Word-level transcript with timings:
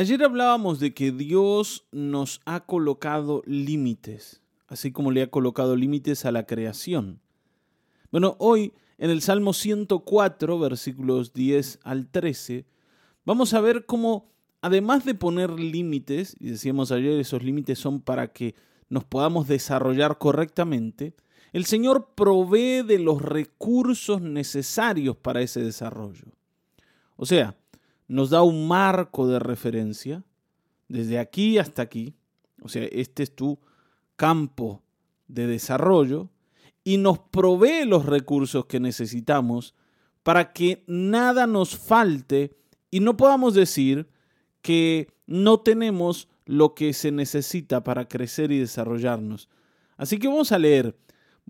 Ayer 0.00 0.24
hablábamos 0.24 0.80
de 0.80 0.94
que 0.94 1.12
Dios 1.12 1.86
nos 1.92 2.40
ha 2.46 2.60
colocado 2.60 3.42
límites, 3.44 4.40
así 4.66 4.92
como 4.92 5.10
le 5.10 5.20
ha 5.20 5.30
colocado 5.30 5.76
límites 5.76 6.24
a 6.24 6.32
la 6.32 6.46
creación. 6.46 7.20
Bueno, 8.10 8.34
hoy 8.38 8.72
en 8.96 9.10
el 9.10 9.20
Salmo 9.20 9.52
104, 9.52 10.58
versículos 10.58 11.34
10 11.34 11.80
al 11.84 12.08
13, 12.08 12.64
vamos 13.26 13.52
a 13.52 13.60
ver 13.60 13.84
cómo, 13.84 14.32
además 14.62 15.04
de 15.04 15.14
poner 15.14 15.50
límites, 15.50 16.34
y 16.40 16.48
decíamos 16.48 16.92
ayer, 16.92 17.20
esos 17.20 17.42
límites 17.42 17.78
son 17.78 18.00
para 18.00 18.32
que 18.32 18.54
nos 18.88 19.04
podamos 19.04 19.48
desarrollar 19.48 20.16
correctamente, 20.16 21.12
el 21.52 21.66
Señor 21.66 22.14
provee 22.14 22.80
de 22.80 23.00
los 23.00 23.20
recursos 23.20 24.22
necesarios 24.22 25.18
para 25.18 25.42
ese 25.42 25.62
desarrollo. 25.62 26.24
O 27.16 27.26
sea, 27.26 27.54
nos 28.10 28.30
da 28.30 28.42
un 28.42 28.68
marco 28.68 29.26
de 29.26 29.38
referencia 29.38 30.24
desde 30.88 31.18
aquí 31.18 31.58
hasta 31.58 31.82
aquí. 31.82 32.14
O 32.62 32.68
sea, 32.68 32.84
este 32.84 33.22
es 33.22 33.34
tu 33.34 33.58
campo 34.16 34.82
de 35.28 35.46
desarrollo 35.46 36.28
y 36.84 36.98
nos 36.98 37.18
provee 37.18 37.84
los 37.86 38.06
recursos 38.06 38.66
que 38.66 38.80
necesitamos 38.80 39.74
para 40.22 40.52
que 40.52 40.84
nada 40.86 41.46
nos 41.46 41.76
falte 41.76 42.56
y 42.90 43.00
no 43.00 43.16
podamos 43.16 43.54
decir 43.54 44.08
que 44.60 45.08
no 45.26 45.60
tenemos 45.60 46.28
lo 46.44 46.74
que 46.74 46.92
se 46.92 47.12
necesita 47.12 47.84
para 47.84 48.08
crecer 48.08 48.50
y 48.52 48.58
desarrollarnos. 48.58 49.48
Así 49.96 50.18
que 50.18 50.28
vamos 50.28 50.52
a 50.52 50.58
leer 50.58 50.96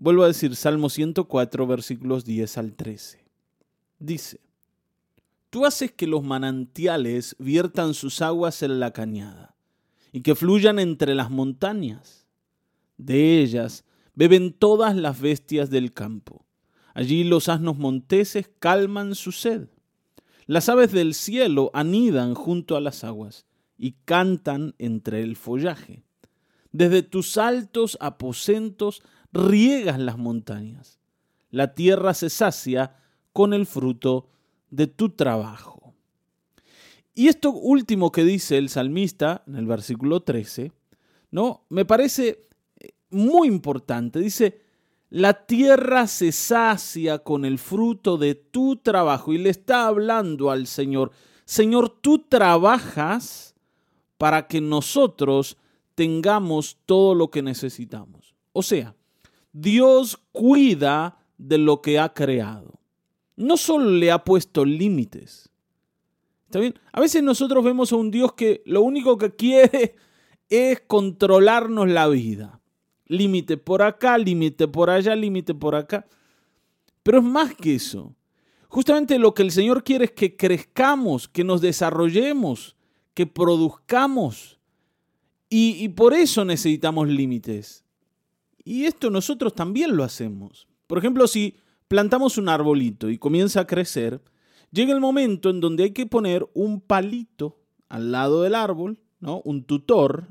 Vuelvo 0.01 0.23
a 0.23 0.27
decir 0.27 0.55
Salmo 0.55 0.89
104, 0.89 1.67
versículos 1.67 2.25
10 2.25 2.57
al 2.57 2.73
13. 2.73 3.23
Dice, 3.99 4.39
Tú 5.51 5.65
haces 5.65 5.91
que 5.91 6.07
los 6.07 6.23
manantiales 6.23 7.35
viertan 7.37 7.93
sus 7.93 8.21
aguas 8.21 8.63
en 8.63 8.79
la 8.79 8.91
cañada 8.91 9.53
y 10.13 10.21
que 10.21 10.33
fluyan 10.33 10.79
entre 10.79 11.13
las 11.13 11.29
montañas. 11.29 12.25
De 12.97 13.41
ellas 13.41 13.83
beben 14.15 14.53
todas 14.53 14.95
las 14.95 15.19
bestias 15.19 15.69
del 15.69 15.91
campo. 15.91 16.45
Allí 16.93 17.25
los 17.25 17.49
asnos 17.49 17.77
monteses 17.77 18.49
calman 18.59 19.13
su 19.13 19.33
sed. 19.33 19.67
Las 20.45 20.69
aves 20.69 20.93
del 20.93 21.13
cielo 21.13 21.69
anidan 21.73 22.33
junto 22.33 22.77
a 22.77 22.81
las 22.81 23.03
aguas 23.03 23.45
y 23.77 23.97
cantan 24.05 24.73
entre 24.77 25.21
el 25.21 25.35
follaje. 25.35 26.05
Desde 26.71 27.03
tus 27.03 27.37
altos 27.37 27.97
aposentos 27.99 29.03
riegas 29.33 29.99
las 29.99 30.17
montañas. 30.17 31.01
La 31.49 31.73
tierra 31.73 32.13
se 32.13 32.29
sacia 32.29 32.95
con 33.33 33.53
el 33.53 33.65
fruto 33.65 34.29
de 34.71 34.87
tu 34.87 35.09
trabajo. 35.09 35.93
Y 37.13 37.27
esto 37.27 37.51
último 37.51 38.11
que 38.11 38.23
dice 38.23 38.57
el 38.57 38.69
salmista 38.69 39.43
en 39.45 39.57
el 39.57 39.67
versículo 39.67 40.21
13, 40.21 40.71
¿no? 41.29 41.65
Me 41.69 41.85
parece 41.85 42.47
eh, 42.79 42.93
muy 43.11 43.47
importante. 43.47 44.19
Dice, 44.19 44.61
la 45.09 45.45
tierra 45.45 46.07
se 46.07 46.31
sacia 46.31 47.19
con 47.19 47.43
el 47.43 47.59
fruto 47.59 48.17
de 48.17 48.33
tu 48.33 48.77
trabajo. 48.77 49.33
Y 49.33 49.37
le 49.37 49.49
está 49.49 49.87
hablando 49.87 50.49
al 50.49 50.67
Señor, 50.67 51.11
Señor, 51.45 51.89
tú 52.01 52.19
trabajas 52.19 53.53
para 54.17 54.47
que 54.47 54.61
nosotros 54.61 55.57
tengamos 55.95 56.77
todo 56.85 57.13
lo 57.13 57.29
que 57.29 57.41
necesitamos. 57.41 58.33
O 58.53 58.63
sea, 58.63 58.95
Dios 59.51 60.17
cuida 60.31 61.17
de 61.37 61.57
lo 61.57 61.81
que 61.81 61.99
ha 61.99 62.13
creado. 62.13 62.80
No 63.41 63.57
solo 63.57 63.89
le 63.89 64.11
ha 64.11 64.23
puesto 64.23 64.63
límites. 64.63 65.49
A 66.91 66.99
veces 66.99 67.23
nosotros 67.23 67.63
vemos 67.63 67.91
a 67.91 67.95
un 67.95 68.11
Dios 68.11 68.33
que 68.33 68.61
lo 68.65 68.81
único 68.81 69.17
que 69.17 69.35
quiere 69.35 69.95
es 70.49 70.81
controlarnos 70.81 71.89
la 71.89 72.07
vida. 72.07 72.61
Límite 73.05 73.57
por 73.57 73.81
acá, 73.81 74.17
límite 74.17 74.67
por 74.67 74.89
allá, 74.89 75.15
límite 75.15 75.53
por 75.55 75.75
acá. 75.75 76.05
Pero 77.03 77.17
es 77.17 77.23
más 77.23 77.55
que 77.55 77.75
eso. 77.75 78.13
Justamente 78.67 79.17
lo 79.17 79.33
que 79.33 79.41
el 79.41 79.51
Señor 79.51 79.83
quiere 79.83 80.05
es 80.05 80.11
que 80.11 80.37
crezcamos, 80.37 81.27
que 81.27 81.43
nos 81.43 81.61
desarrollemos, 81.61 82.77
que 83.13 83.25
produzcamos. 83.25 84.59
Y, 85.49 85.83
y 85.83 85.89
por 85.89 86.13
eso 86.13 86.45
necesitamos 86.45 87.07
límites. 87.07 87.83
Y 88.63 88.85
esto 88.85 89.09
nosotros 89.09 89.55
también 89.55 89.97
lo 89.97 90.03
hacemos. 90.03 90.67
Por 90.87 90.99
ejemplo, 90.99 91.27
si 91.27 91.57
plantamos 91.91 92.37
un 92.37 92.47
arbolito 92.47 93.09
y 93.09 93.17
comienza 93.17 93.59
a 93.59 93.67
crecer, 93.67 94.21
llega 94.71 94.93
el 94.93 95.01
momento 95.01 95.49
en 95.49 95.59
donde 95.59 95.83
hay 95.83 95.91
que 95.91 96.05
poner 96.05 96.49
un 96.53 96.79
palito 96.79 97.59
al 97.89 98.13
lado 98.13 98.43
del 98.43 98.55
árbol, 98.55 98.97
¿no? 99.19 99.41
Un 99.43 99.65
tutor, 99.65 100.29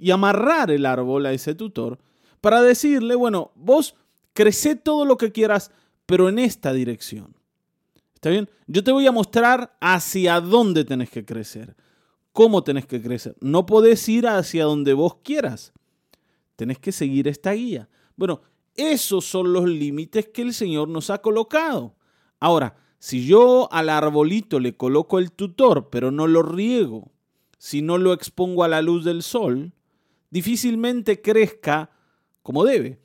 y 0.00 0.10
amarrar 0.10 0.72
el 0.72 0.84
árbol 0.84 1.26
a 1.26 1.32
ese 1.32 1.54
tutor 1.54 2.00
para 2.40 2.60
decirle, 2.60 3.14
bueno, 3.14 3.52
vos 3.54 3.94
crece 4.32 4.74
todo 4.74 5.04
lo 5.04 5.16
que 5.16 5.30
quieras, 5.30 5.70
pero 6.06 6.28
en 6.28 6.40
esta 6.40 6.72
dirección. 6.72 7.36
¿Está 8.14 8.30
bien? 8.30 8.50
Yo 8.66 8.82
te 8.82 8.90
voy 8.90 9.06
a 9.06 9.12
mostrar 9.12 9.76
hacia 9.80 10.40
dónde 10.40 10.84
tenés 10.84 11.10
que 11.10 11.24
crecer, 11.24 11.76
cómo 12.32 12.64
tenés 12.64 12.84
que 12.84 13.00
crecer. 13.00 13.36
No 13.40 13.64
podés 13.64 14.08
ir 14.08 14.26
hacia 14.26 14.64
donde 14.64 14.92
vos 14.92 15.18
quieras 15.22 15.72
tenés 16.56 16.80
que 16.80 16.90
seguir 16.90 17.28
esta 17.28 17.52
guía. 17.52 17.88
Bueno, 18.16 18.40
esos 18.76 19.24
son 19.24 19.52
los 19.52 19.66
límites 19.68 20.28
que 20.28 20.42
el 20.42 20.54
Señor 20.54 20.88
nos 20.88 21.10
ha 21.10 21.18
colocado. 21.18 21.94
Ahora, 22.40 22.76
si 22.98 23.26
yo 23.26 23.68
al 23.72 23.88
arbolito 23.88 24.60
le 24.60 24.76
coloco 24.76 25.18
el 25.18 25.32
tutor, 25.32 25.88
pero 25.90 26.10
no 26.10 26.26
lo 26.26 26.42
riego, 26.42 27.12
si 27.58 27.82
no 27.82 27.98
lo 27.98 28.12
expongo 28.12 28.64
a 28.64 28.68
la 28.68 28.82
luz 28.82 29.04
del 29.04 29.22
sol, 29.22 29.72
difícilmente 30.30 31.20
crezca 31.20 31.90
como 32.42 32.64
debe. 32.64 33.00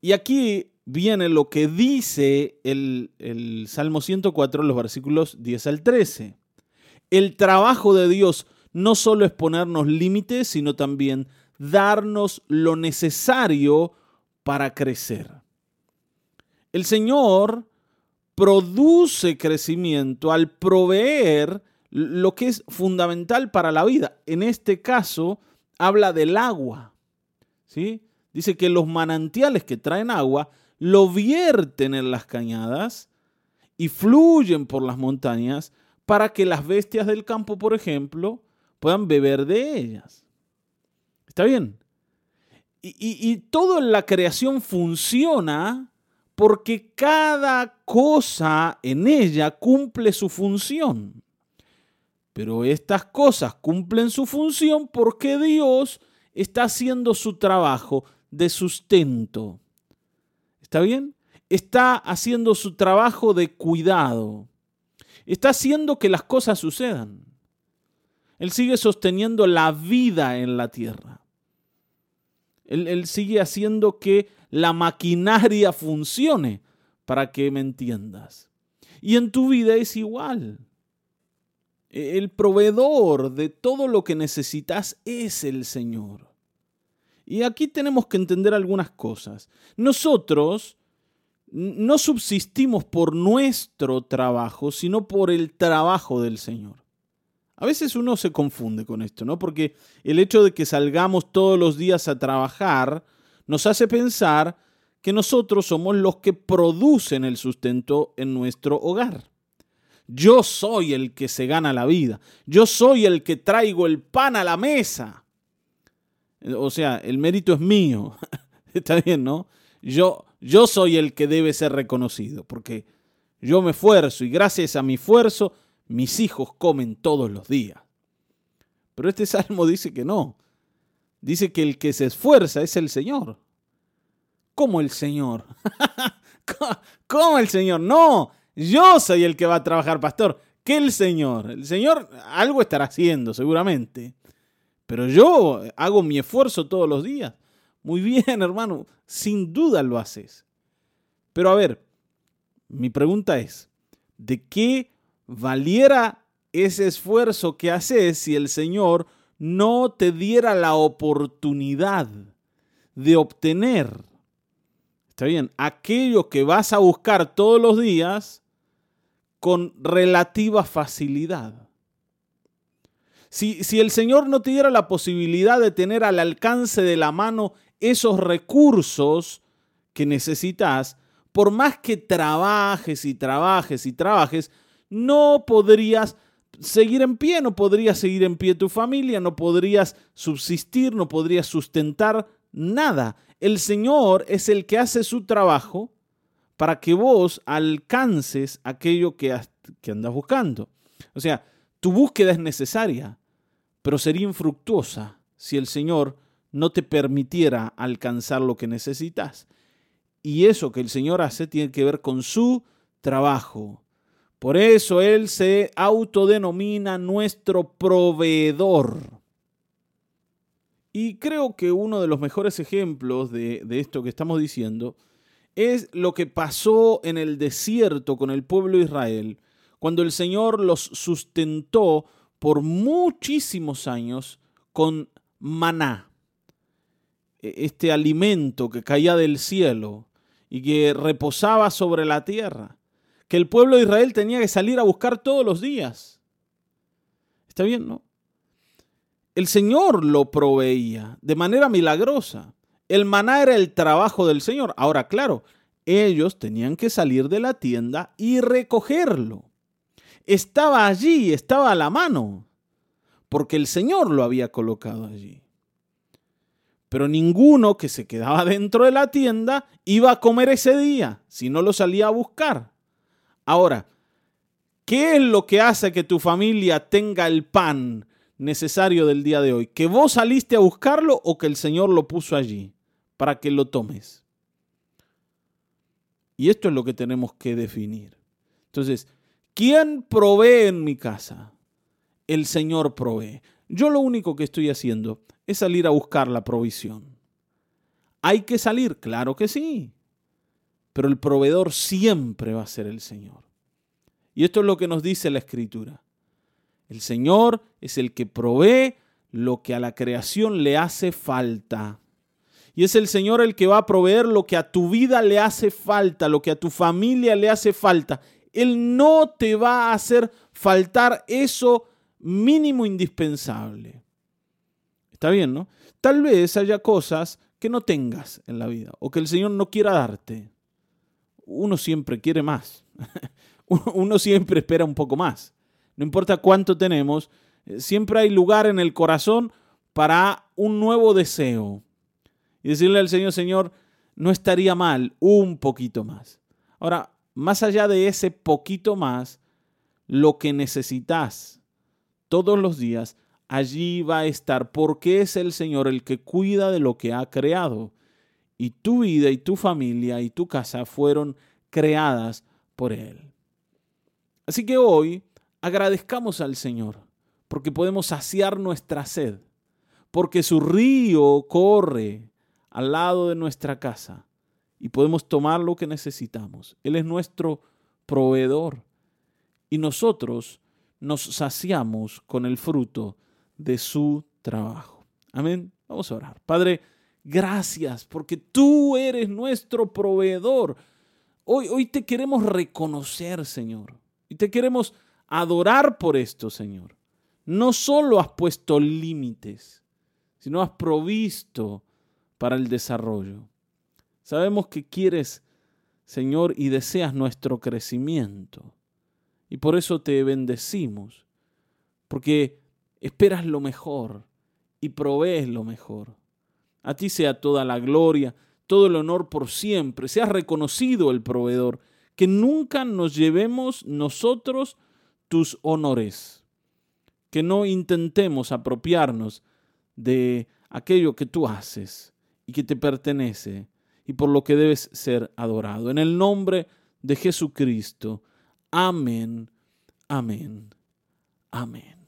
Y 0.00 0.12
aquí 0.12 0.72
viene 0.84 1.28
lo 1.28 1.48
que 1.48 1.68
dice 1.68 2.58
el, 2.64 3.66
Salmo 3.68 4.00
104, 4.00 4.62
los 4.62 4.76
versículos 4.76 5.36
10 5.40 5.66
al 5.66 5.82
13. 5.82 6.36
El 7.10 7.36
trabajo 7.36 7.94
de 7.94 8.08
Dios 8.08 8.46
no 8.72 8.94
solo 8.94 9.24
es 9.24 9.32
ponernos 9.32 9.86
límites, 9.86 10.48
sino 10.48 10.74
también 10.74 11.28
darnos 11.58 12.42
lo 12.48 12.76
necesario 12.76 13.92
para 14.42 14.74
crecer. 14.74 15.30
El 16.72 16.84
Señor 16.84 17.66
produce 18.34 19.36
crecimiento 19.36 20.32
al 20.32 20.50
proveer 20.50 21.62
lo 21.90 22.34
que 22.34 22.46
es 22.48 22.64
fundamental 22.68 23.50
para 23.50 23.72
la 23.72 23.84
vida. 23.84 24.16
En 24.26 24.42
este 24.42 24.80
caso, 24.80 25.40
habla 25.78 26.12
del 26.12 26.36
agua. 26.36 26.94
¿sí? 27.66 28.02
Dice 28.32 28.56
que 28.56 28.68
los 28.68 28.86
manantiales 28.86 29.64
que 29.64 29.76
traen 29.76 30.10
agua 30.10 30.50
lo 30.78 31.08
vierten 31.08 31.94
en 31.94 32.10
las 32.10 32.24
cañadas 32.24 33.10
y 33.76 33.88
fluyen 33.88 34.66
por 34.66 34.82
las 34.82 34.96
montañas 34.96 35.72
para 36.06 36.30
que 36.30 36.46
las 36.46 36.66
bestias 36.66 37.06
del 37.06 37.24
campo, 37.24 37.58
por 37.58 37.74
ejemplo, 37.74 38.42
puedan 38.78 39.08
beber 39.08 39.46
de 39.46 39.78
ellas. 39.78 40.24
¿Está 41.26 41.44
bien? 41.44 41.79
Y, 42.82 43.36
todo 43.50 43.78
en 43.78 43.92
la 43.92 44.06
creación 44.06 44.62
funciona 44.62 45.92
porque 46.34 46.92
cada 46.94 47.74
cosa 47.84 48.78
en 48.82 49.06
ella 49.06 49.50
cumple 49.50 50.12
su 50.12 50.30
función. 50.30 51.22
Pero 52.32 52.64
estas 52.64 53.04
cosas 53.04 53.54
cumplen 53.54 54.10
su 54.10 54.24
función 54.24 54.88
porque 54.88 55.36
Dios 55.36 56.00
está 56.32 56.64
haciendo 56.64 57.12
su 57.12 57.36
trabajo 57.36 58.04
de 58.30 58.48
sustento. 58.48 59.60
¿Está 60.62 60.80
bien? 60.80 61.14
Está 61.50 61.96
haciendo 61.96 62.54
su 62.54 62.76
trabajo 62.76 63.34
de 63.34 63.52
cuidado. 63.52 64.48
Está 65.26 65.50
haciendo 65.50 65.98
que 65.98 66.08
las 66.08 66.22
cosas 66.22 66.58
sucedan. 66.58 67.24
Él 68.38 68.52
sigue 68.52 68.78
sosteniendo 68.78 69.46
la 69.46 69.70
vida 69.70 70.38
en 70.38 70.56
la 70.56 70.68
tierra. 70.68 71.19
Él, 72.70 73.06
sigue 73.06 73.40
haciendo 73.40 73.98
que 73.98 74.28
la 74.48 74.72
maquinaria 74.72 75.72
funcione, 75.72 76.62
para 77.04 77.32
que 77.32 77.50
me 77.50 77.60
entiendas. 77.60 78.48
Y 79.02 79.16
en 79.16 79.32
tu 79.32 79.48
vida 79.48 79.74
es 79.74 79.96
igual. 79.96 80.60
El 81.88 82.30
proveedor 82.30 83.32
de 83.32 83.48
todo 83.48 83.88
lo 83.88 84.04
que 84.04 84.14
necesitas 84.14 84.96
es 85.04 85.42
el 85.42 85.64
Señor. 85.64 86.28
Y 87.26 87.42
aquí 87.42 87.66
tenemos 87.66 88.06
que 88.06 88.16
entender 88.16 88.54
algunas 88.54 88.90
cosas. 88.90 89.48
Nosotros 89.76 90.76
no 91.50 91.98
subsistimos 91.98 92.84
por 92.84 93.16
nuestro 93.16 94.02
trabajo, 94.02 94.70
sino 94.70 95.08
por 95.08 95.32
el 95.32 95.52
trabajo 95.52 96.22
del 96.22 96.38
Señor. 96.38 96.79
A 97.60 97.66
veces 97.66 97.94
uno 97.94 98.16
se 98.16 98.32
confunde 98.32 98.86
con 98.86 99.02
esto, 99.02 99.26
¿no? 99.26 99.38
Porque 99.38 99.76
el 100.02 100.18
hecho 100.18 100.42
de 100.42 100.52
que 100.52 100.64
salgamos 100.64 101.30
todos 101.30 101.58
los 101.58 101.76
días 101.76 102.08
a 102.08 102.18
trabajar 102.18 103.04
nos 103.46 103.66
hace 103.66 103.86
pensar 103.86 104.56
que 105.02 105.12
nosotros 105.12 105.66
somos 105.66 105.94
los 105.94 106.16
que 106.16 106.32
producen 106.32 107.22
el 107.22 107.36
sustento 107.36 108.14
en 108.16 108.32
nuestro 108.32 108.80
hogar. 108.80 109.30
Yo 110.06 110.42
soy 110.42 110.94
el 110.94 111.12
que 111.12 111.28
se 111.28 111.46
gana 111.46 111.74
la 111.74 111.84
vida. 111.84 112.18
Yo 112.46 112.64
soy 112.64 113.04
el 113.04 113.22
que 113.22 113.36
traigo 113.36 113.86
el 113.86 114.00
pan 114.00 114.36
a 114.36 114.44
la 114.44 114.56
mesa. 114.56 115.24
O 116.56 116.70
sea, 116.70 116.96
el 116.96 117.18
mérito 117.18 117.52
es 117.52 117.60
mío. 117.60 118.16
Está 118.72 119.02
bien, 119.02 119.22
¿no? 119.22 119.48
Yo, 119.82 120.24
yo 120.40 120.66
soy 120.66 120.96
el 120.96 121.12
que 121.12 121.26
debe 121.26 121.52
ser 121.52 121.72
reconocido, 121.72 122.44
porque 122.44 122.86
yo 123.40 123.60
me 123.60 123.72
esfuerzo 123.72 124.24
y 124.24 124.30
gracias 124.30 124.76
a 124.76 124.82
mi 124.82 124.94
esfuerzo 124.94 125.52
mis 125.90 126.20
hijos 126.20 126.52
comen 126.56 126.94
todos 126.94 127.28
los 127.30 127.48
días. 127.48 127.80
Pero 128.94 129.08
este 129.08 129.26
salmo 129.26 129.66
dice 129.66 129.92
que 129.92 130.04
no. 130.04 130.36
Dice 131.20 131.50
que 131.52 131.62
el 131.62 131.78
que 131.78 131.92
se 131.92 132.06
esfuerza 132.06 132.62
es 132.62 132.76
el 132.76 132.88
Señor. 132.88 133.38
¿Cómo 134.54 134.80
el 134.80 134.90
Señor? 134.90 135.44
¿Cómo 137.08 137.38
el 137.40 137.48
Señor? 137.48 137.80
No, 137.80 138.30
yo 138.54 139.00
soy 139.00 139.24
el 139.24 139.36
que 139.36 139.46
va 139.46 139.56
a 139.56 139.64
trabajar, 139.64 139.98
pastor. 139.98 140.40
¿Qué 140.62 140.76
el 140.76 140.92
Señor? 140.92 141.50
El 141.50 141.66
Señor 141.66 142.08
algo 142.26 142.62
estará 142.62 142.84
haciendo, 142.84 143.34
seguramente. 143.34 144.14
Pero 144.86 145.08
yo 145.08 145.62
hago 145.76 146.04
mi 146.04 146.20
esfuerzo 146.20 146.68
todos 146.68 146.88
los 146.88 147.02
días. 147.02 147.34
Muy 147.82 148.00
bien, 148.00 148.42
hermano, 148.42 148.86
sin 149.06 149.52
duda 149.52 149.82
lo 149.82 149.98
haces. 149.98 150.44
Pero 151.32 151.50
a 151.50 151.56
ver, 151.56 151.82
mi 152.68 152.90
pregunta 152.90 153.40
es, 153.40 153.68
¿de 154.18 154.44
qué 154.44 154.92
valiera 155.30 156.24
ese 156.52 156.88
esfuerzo 156.88 157.56
que 157.56 157.70
haces 157.70 158.18
si 158.18 158.34
el 158.34 158.48
Señor 158.48 159.06
no 159.38 159.92
te 159.92 160.10
diera 160.10 160.54
la 160.54 160.74
oportunidad 160.74 162.08
de 162.96 163.16
obtener, 163.16 164.04
está 165.08 165.26
bien, 165.26 165.52
aquello 165.56 166.28
que 166.28 166.42
vas 166.42 166.72
a 166.72 166.78
buscar 166.78 167.34
todos 167.34 167.60
los 167.60 167.78
días 167.78 168.42
con 169.38 169.72
relativa 169.80 170.64
facilidad? 170.64 171.68
Si, 173.28 173.62
si, 173.62 173.78
el 173.78 173.92
Señor 173.92 174.28
no 174.28 174.42
te 174.42 174.50
diera 174.50 174.70
la 174.70 174.88
posibilidad 174.88 175.60
de 175.60 175.70
tener 175.70 176.02
al 176.02 176.18
alcance 176.18 176.82
de 176.82 176.96
la 176.96 177.12
mano 177.12 177.52
esos 177.78 178.18
recursos 178.18 179.42
que 179.92 180.04
necesitas, 180.04 180.96
por 181.30 181.52
más 181.52 181.78
que 181.78 181.96
trabajes 181.96 183.04
y 183.04 183.14
trabajes 183.14 183.86
y 183.86 183.92
trabajes, 183.92 184.50
no 184.90 185.44
podrías 185.46 186.16
seguir 186.60 187.00
en 187.02 187.16
pie, 187.16 187.40
no 187.40 187.56
podrías 187.56 187.98
seguir 187.98 188.22
en 188.24 188.36
pie 188.36 188.54
tu 188.54 188.68
familia, 188.68 189.20
no 189.20 189.36
podrías 189.36 189.96
subsistir, 190.12 190.94
no 190.94 191.08
podrías 191.08 191.46
sustentar 191.46 192.28
nada. 192.52 193.16
El 193.38 193.58
Señor 193.58 194.24
es 194.28 194.48
el 194.48 194.66
que 194.66 194.78
hace 194.78 195.02
su 195.04 195.24
trabajo 195.24 195.92
para 196.56 196.80
que 196.80 196.92
vos 196.92 197.40
alcances 197.46 198.60
aquello 198.64 199.16
que, 199.16 199.40
que 199.80 199.92
andas 199.92 200.12
buscando. 200.12 200.68
O 201.14 201.20
sea, 201.20 201.44
tu 201.80 201.92
búsqueda 201.92 202.32
es 202.32 202.38
necesaria, 202.38 203.18
pero 203.80 203.96
sería 203.96 204.26
infructuosa 204.26 205.18
si 205.36 205.56
el 205.56 205.66
Señor 205.66 206.16
no 206.52 206.70
te 206.70 206.82
permitiera 206.82 207.68
alcanzar 207.68 208.42
lo 208.42 208.56
que 208.56 208.66
necesitas. 208.66 209.46
Y 210.22 210.46
eso 210.46 210.70
que 210.72 210.80
el 210.80 210.90
Señor 210.90 211.22
hace 211.22 211.46
tiene 211.46 211.72
que 211.72 211.84
ver 211.84 212.02
con 212.02 212.22
su 212.22 212.64
trabajo. 213.00 213.82
Por 214.40 214.56
eso 214.56 215.00
Él 215.00 215.28
se 215.28 215.70
autodenomina 215.76 216.98
nuestro 216.98 217.62
proveedor. 217.74 219.20
Y 220.92 221.18
creo 221.18 221.54
que 221.54 221.70
uno 221.70 222.00
de 222.00 222.08
los 222.08 222.18
mejores 222.18 222.58
ejemplos 222.58 223.30
de, 223.30 223.62
de, 223.64 223.78
esto 223.78 224.02
que 224.02 224.08
estamos 224.08 224.40
diciendo 224.40 224.96
es 225.54 225.90
lo 225.92 226.14
que 226.14 226.26
pasó 226.26 227.00
en 227.04 227.18
el 227.18 227.38
desierto 227.38 228.16
con 228.16 228.30
el 228.30 228.42
pueblo 228.42 228.78
de 228.78 228.84
Israel, 228.84 229.38
cuando 229.78 230.02
el 230.02 230.10
Señor 230.10 230.58
los 230.58 230.80
sustentó 230.80 232.06
por 232.38 232.62
muchísimos 232.62 233.86
años 233.86 234.40
con 234.72 235.10
maná. 235.38 236.10
E-, 237.42 237.66
este 237.66 237.92
alimento 237.92 238.70
que 238.70 238.82
caía 238.82 239.16
del 239.16 239.38
cielo 239.38 240.08
y 240.48 240.62
que 240.62 240.94
reposaba 240.94 241.70
sobre 241.70 242.04
la 242.04 242.24
tierra, 242.24 242.79
que 243.30 243.36
el 243.36 243.48
pueblo 243.48 243.76
de 243.76 243.84
Israel 243.84 244.12
tenía 244.12 244.40
que 244.40 244.48
salir 244.48 244.80
a 244.80 244.82
buscar 244.82 245.22
todos 245.22 245.46
los 245.46 245.60
días. 245.60 246.18
¿Está 247.46 247.62
bien, 247.62 247.86
no? 247.86 248.02
El 249.36 249.46
Señor 249.46 250.04
lo 250.04 250.32
proveía 250.32 251.16
de 251.22 251.36
manera 251.36 251.68
milagrosa. 251.68 252.54
El 252.88 253.04
maná 253.04 253.40
era 253.40 253.54
el 253.54 253.72
trabajo 253.72 254.26
del 254.26 254.40
Señor. 254.40 254.74
Ahora, 254.76 255.06
claro, 255.06 255.44
ellos 255.86 256.40
tenían 256.40 256.74
que 256.74 256.90
salir 256.90 257.28
de 257.28 257.38
la 257.38 257.54
tienda 257.54 258.14
y 258.16 258.40
recogerlo. 258.40 259.44
Estaba 260.26 260.88
allí, 260.88 261.32
estaba 261.32 261.70
a 261.70 261.76
la 261.76 261.88
mano, 261.88 262.48
porque 263.28 263.54
el 263.54 263.68
Señor 263.68 264.10
lo 264.10 264.24
había 264.24 264.50
colocado 264.50 265.06
allí 265.06 265.40
pero 266.88 267.06
ninguno 267.06 267.76
que 267.76 267.88
se 267.88 268.08
quedaba 268.08 268.44
dentro 268.44 268.84
de 268.84 268.90
la 268.90 269.12
tienda 269.12 269.68
iba 269.84 270.10
a 270.10 270.18
comer 270.18 270.48
ese 270.48 270.76
día, 270.76 271.22
si 271.28 271.48
no 271.48 271.62
lo 271.62 271.72
salía 271.72 272.08
a 272.08 272.10
buscar. 272.10 272.72
Ahora, 273.44 273.86
¿qué 274.84 275.16
es 275.16 275.22
lo 275.22 275.46
que 275.46 275.60
hace 275.60 275.92
que 275.92 276.04
tu 276.04 276.18
familia 276.18 276.88
tenga 276.88 277.26
el 277.26 277.44
pan 277.44 278.06
necesario 278.38 279.06
del 279.06 279.22
día 279.22 279.40
de 279.40 279.52
hoy? 279.52 279.66
¿Que 279.66 279.86
vos 279.86 280.12
saliste 280.12 280.56
a 280.56 280.60
buscarlo 280.60 281.20
o 281.24 281.38
que 281.38 281.46
el 281.46 281.56
Señor 281.56 281.90
lo 281.90 282.08
puso 282.08 282.36
allí 282.36 282.72
para 283.16 283.40
que 283.40 283.50
lo 283.50 283.66
tomes? 283.66 284.24
Y 286.36 286.48
esto 286.48 286.68
es 286.68 286.74
lo 286.74 286.84
que 286.84 286.94
tenemos 286.94 287.34
que 287.34 287.54
definir. 287.54 288.16
Entonces, 288.66 289.06
¿quién 289.52 290.02
provee 290.02 290.68
en 290.68 290.84
mi 290.84 290.96
casa? 290.96 291.52
El 292.26 292.46
Señor 292.46 292.94
provee. 292.94 293.42
Yo 293.68 293.90
lo 293.90 294.00
único 294.00 294.34
que 294.36 294.44
estoy 294.44 294.70
haciendo 294.70 295.20
es 295.46 295.58
salir 295.58 295.86
a 295.86 295.90
buscar 295.90 296.28
la 296.28 296.44
provisión. 296.44 297.18
¿Hay 298.22 298.42
que 298.42 298.58
salir? 298.58 298.98
Claro 298.98 299.36
que 299.36 299.48
sí. 299.48 299.92
Pero 300.92 301.08
el 301.08 301.18
proveedor 301.18 301.72
siempre 301.72 302.54
va 302.54 302.62
a 302.62 302.66
ser 302.66 302.86
el 302.86 303.00
Señor. 303.00 303.44
Y 304.34 304.44
esto 304.44 304.60
es 304.60 304.66
lo 304.66 304.76
que 304.76 304.88
nos 304.88 305.02
dice 305.02 305.30
la 305.30 305.38
Escritura. 305.38 306.02
El 306.88 307.00
Señor 307.00 307.62
es 307.80 307.98
el 307.98 308.12
que 308.12 308.26
provee 308.26 308.96
lo 309.30 309.62
que 309.62 309.74
a 309.74 309.80
la 309.80 309.94
creación 309.94 310.62
le 310.64 310.76
hace 310.76 311.12
falta. 311.12 312.00
Y 312.74 312.84
es 312.84 312.94
el 312.94 313.08
Señor 313.08 313.40
el 313.40 313.54
que 313.54 313.66
va 313.66 313.78
a 313.78 313.86
proveer 313.86 314.26
lo 314.26 314.46
que 314.46 314.56
a 314.56 314.70
tu 314.70 314.90
vida 314.90 315.22
le 315.22 315.38
hace 315.38 315.70
falta, 315.70 316.28
lo 316.28 316.42
que 316.42 316.50
a 316.50 316.56
tu 316.56 316.70
familia 316.70 317.36
le 317.36 317.50
hace 317.50 317.72
falta. 317.72 318.20
Él 318.52 318.96
no 318.96 319.34
te 319.38 319.54
va 319.54 319.90
a 319.90 319.94
hacer 319.94 320.30
faltar 320.52 321.24
eso 321.28 321.84
mínimo 322.18 322.86
indispensable. 322.86 324.02
Está 325.12 325.30
bien, 325.30 325.52
¿no? 325.52 325.68
Tal 326.00 326.22
vez 326.22 326.56
haya 326.56 326.78
cosas 326.78 327.38
que 327.58 327.68
no 327.68 327.82
tengas 327.82 328.42
en 328.46 328.58
la 328.58 328.66
vida 328.66 328.92
o 328.98 329.10
que 329.10 329.18
el 329.18 329.28
Señor 329.28 329.50
no 329.50 329.70
quiera 329.70 329.92
darte. 329.92 330.50
Uno 331.50 331.76
siempre 331.76 332.20
quiere 332.20 332.42
más. 332.42 332.84
Uno 333.94 334.18
siempre 334.18 334.60
espera 334.60 334.84
un 334.84 334.94
poco 334.94 335.16
más. 335.16 335.54
No 335.96 336.04
importa 336.04 336.36
cuánto 336.36 336.76
tenemos, 336.76 337.30
eh, 337.66 337.80
siempre 337.80 338.20
hay 338.20 338.30
lugar 338.30 338.66
en 338.66 338.78
el 338.78 338.94
corazón 338.94 339.52
para 339.92 340.46
un 340.56 340.80
nuevo 340.80 341.14
deseo. 341.14 341.82
Y 342.62 342.70
decirle 342.70 343.00
al 343.00 343.08
Señor, 343.08 343.32
Señor, 343.32 343.72
no 344.14 344.30
estaría 344.30 344.74
mal 344.74 345.14
un 345.18 345.58
poquito 345.58 346.04
más. 346.04 346.40
Ahora, 346.78 347.12
más 347.34 347.62
allá 347.62 347.88
de 347.88 348.06
ese 348.06 348.30
poquito 348.30 348.96
más, 348.96 349.40
lo 350.06 350.38
que 350.38 350.52
necesitas 350.52 351.60
todos 352.28 352.58
los 352.58 352.78
días 352.78 353.16
allí 353.50 354.02
va 354.02 354.20
a 354.20 354.26
estar 354.26 354.70
porque 354.70 355.20
es 355.20 355.36
el 355.36 355.52
Señor 355.52 355.88
el 355.88 356.04
que 356.04 356.20
cuida 356.20 356.70
de 356.70 356.78
lo 356.78 356.96
que 356.96 357.12
ha 357.12 357.28
creado. 357.28 357.92
Y 358.60 358.72
tu 358.72 358.98
vida 359.04 359.30
y 359.30 359.38
tu 359.38 359.56
familia 359.56 360.20
y 360.20 360.28
tu 360.28 360.46
casa 360.46 360.84
fueron 360.84 361.34
creadas 361.70 362.44
por 362.76 362.92
Él. 362.92 363.32
Así 364.44 364.66
que 364.66 364.76
hoy 364.76 365.22
agradezcamos 365.62 366.42
al 366.42 366.56
Señor 366.56 366.98
porque 367.48 367.72
podemos 367.72 368.08
saciar 368.08 368.60
nuestra 368.60 369.06
sed, 369.06 369.40
porque 370.10 370.42
su 370.42 370.60
río 370.60 371.46
corre 371.48 372.28
al 372.68 372.92
lado 372.92 373.30
de 373.30 373.34
nuestra 373.34 373.80
casa 373.80 374.26
y 374.78 374.90
podemos 374.90 375.26
tomar 375.26 375.60
lo 375.60 375.74
que 375.74 375.86
necesitamos. 375.86 376.76
Él 376.82 376.96
es 376.96 377.04
nuestro 377.06 377.62
proveedor 378.04 378.84
y 379.70 379.78
nosotros 379.78 380.60
nos 381.00 381.22
saciamos 381.22 382.20
con 382.26 382.44
el 382.44 382.58
fruto 382.58 383.16
de 383.56 383.78
su 383.78 384.26
trabajo. 384.42 385.06
Amén. 385.32 385.72
Vamos 385.88 386.12
a 386.12 386.16
orar. 386.16 386.42
Padre, 386.44 386.82
gracias 387.24 388.04
porque 388.04 388.36
tú 388.36 388.96
eres 388.96 389.28
nuestro 389.28 389.92
proveedor. 389.92 390.76
Hoy, 391.44 391.68
hoy 391.68 391.86
te 391.86 392.04
queremos 392.04 392.44
reconocer, 392.44 393.44
Señor. 393.46 393.98
Y 394.28 394.36
te 394.36 394.50
queremos 394.50 394.94
adorar 395.26 395.98
por 395.98 396.16
esto, 396.16 396.50
Señor. 396.50 396.96
No 397.44 397.72
solo 397.72 398.20
has 398.20 398.28
puesto 398.28 398.78
límites, 398.78 399.82
sino 400.38 400.62
has 400.62 400.70
provisto 400.70 401.82
para 402.38 402.56
el 402.56 402.68
desarrollo. 402.68 403.48
Sabemos 404.22 404.68
que 404.68 404.84
quieres, 404.84 405.42
Señor, 406.04 406.54
y 406.56 406.68
deseas 406.68 407.14
nuestro 407.14 407.58
crecimiento. 407.58 408.72
Y 409.48 409.56
por 409.56 409.76
eso 409.76 410.00
te 410.00 410.22
bendecimos, 410.22 411.26
porque 412.06 412.60
esperas 413.00 413.44
lo 413.44 413.60
mejor 413.60 414.24
y 414.80 414.90
provees 414.90 415.48
lo 415.48 415.64
mejor. 415.64 416.19
A 416.82 416.94
ti 416.94 417.08
sea 417.08 417.40
toda 417.40 417.64
la 417.64 417.78
gloria, 417.78 418.34
todo 418.66 418.86
el 418.86 418.96
honor 418.96 419.28
por 419.28 419.48
siempre. 419.48 420.08
Seas 420.08 420.28
reconocido 420.28 421.10
el 421.10 421.22
proveedor. 421.22 421.80
Que 422.16 422.26
nunca 422.26 422.84
nos 422.84 423.14
llevemos 423.14 423.84
nosotros 423.86 424.76
tus 425.28 425.58
honores. 425.62 426.44
Que 427.30 427.42
no 427.42 427.64
intentemos 427.64 428.52
apropiarnos 428.52 429.42
de 429.96 430.48
aquello 430.68 431.14
que 431.14 431.26
tú 431.26 431.46
haces 431.46 432.12
y 432.46 432.52
que 432.52 432.64
te 432.64 432.76
pertenece 432.76 433.68
y 434.06 434.14
por 434.14 434.28
lo 434.28 434.42
que 434.42 434.56
debes 434.56 434.90
ser 434.92 435.30
adorado. 435.36 435.90
En 435.90 435.98
el 435.98 436.18
nombre 436.18 436.66
de 437.02 437.16
Jesucristo. 437.16 438.22
Amén, 438.70 439.50
amén, 440.08 440.74
amén. 441.50 441.99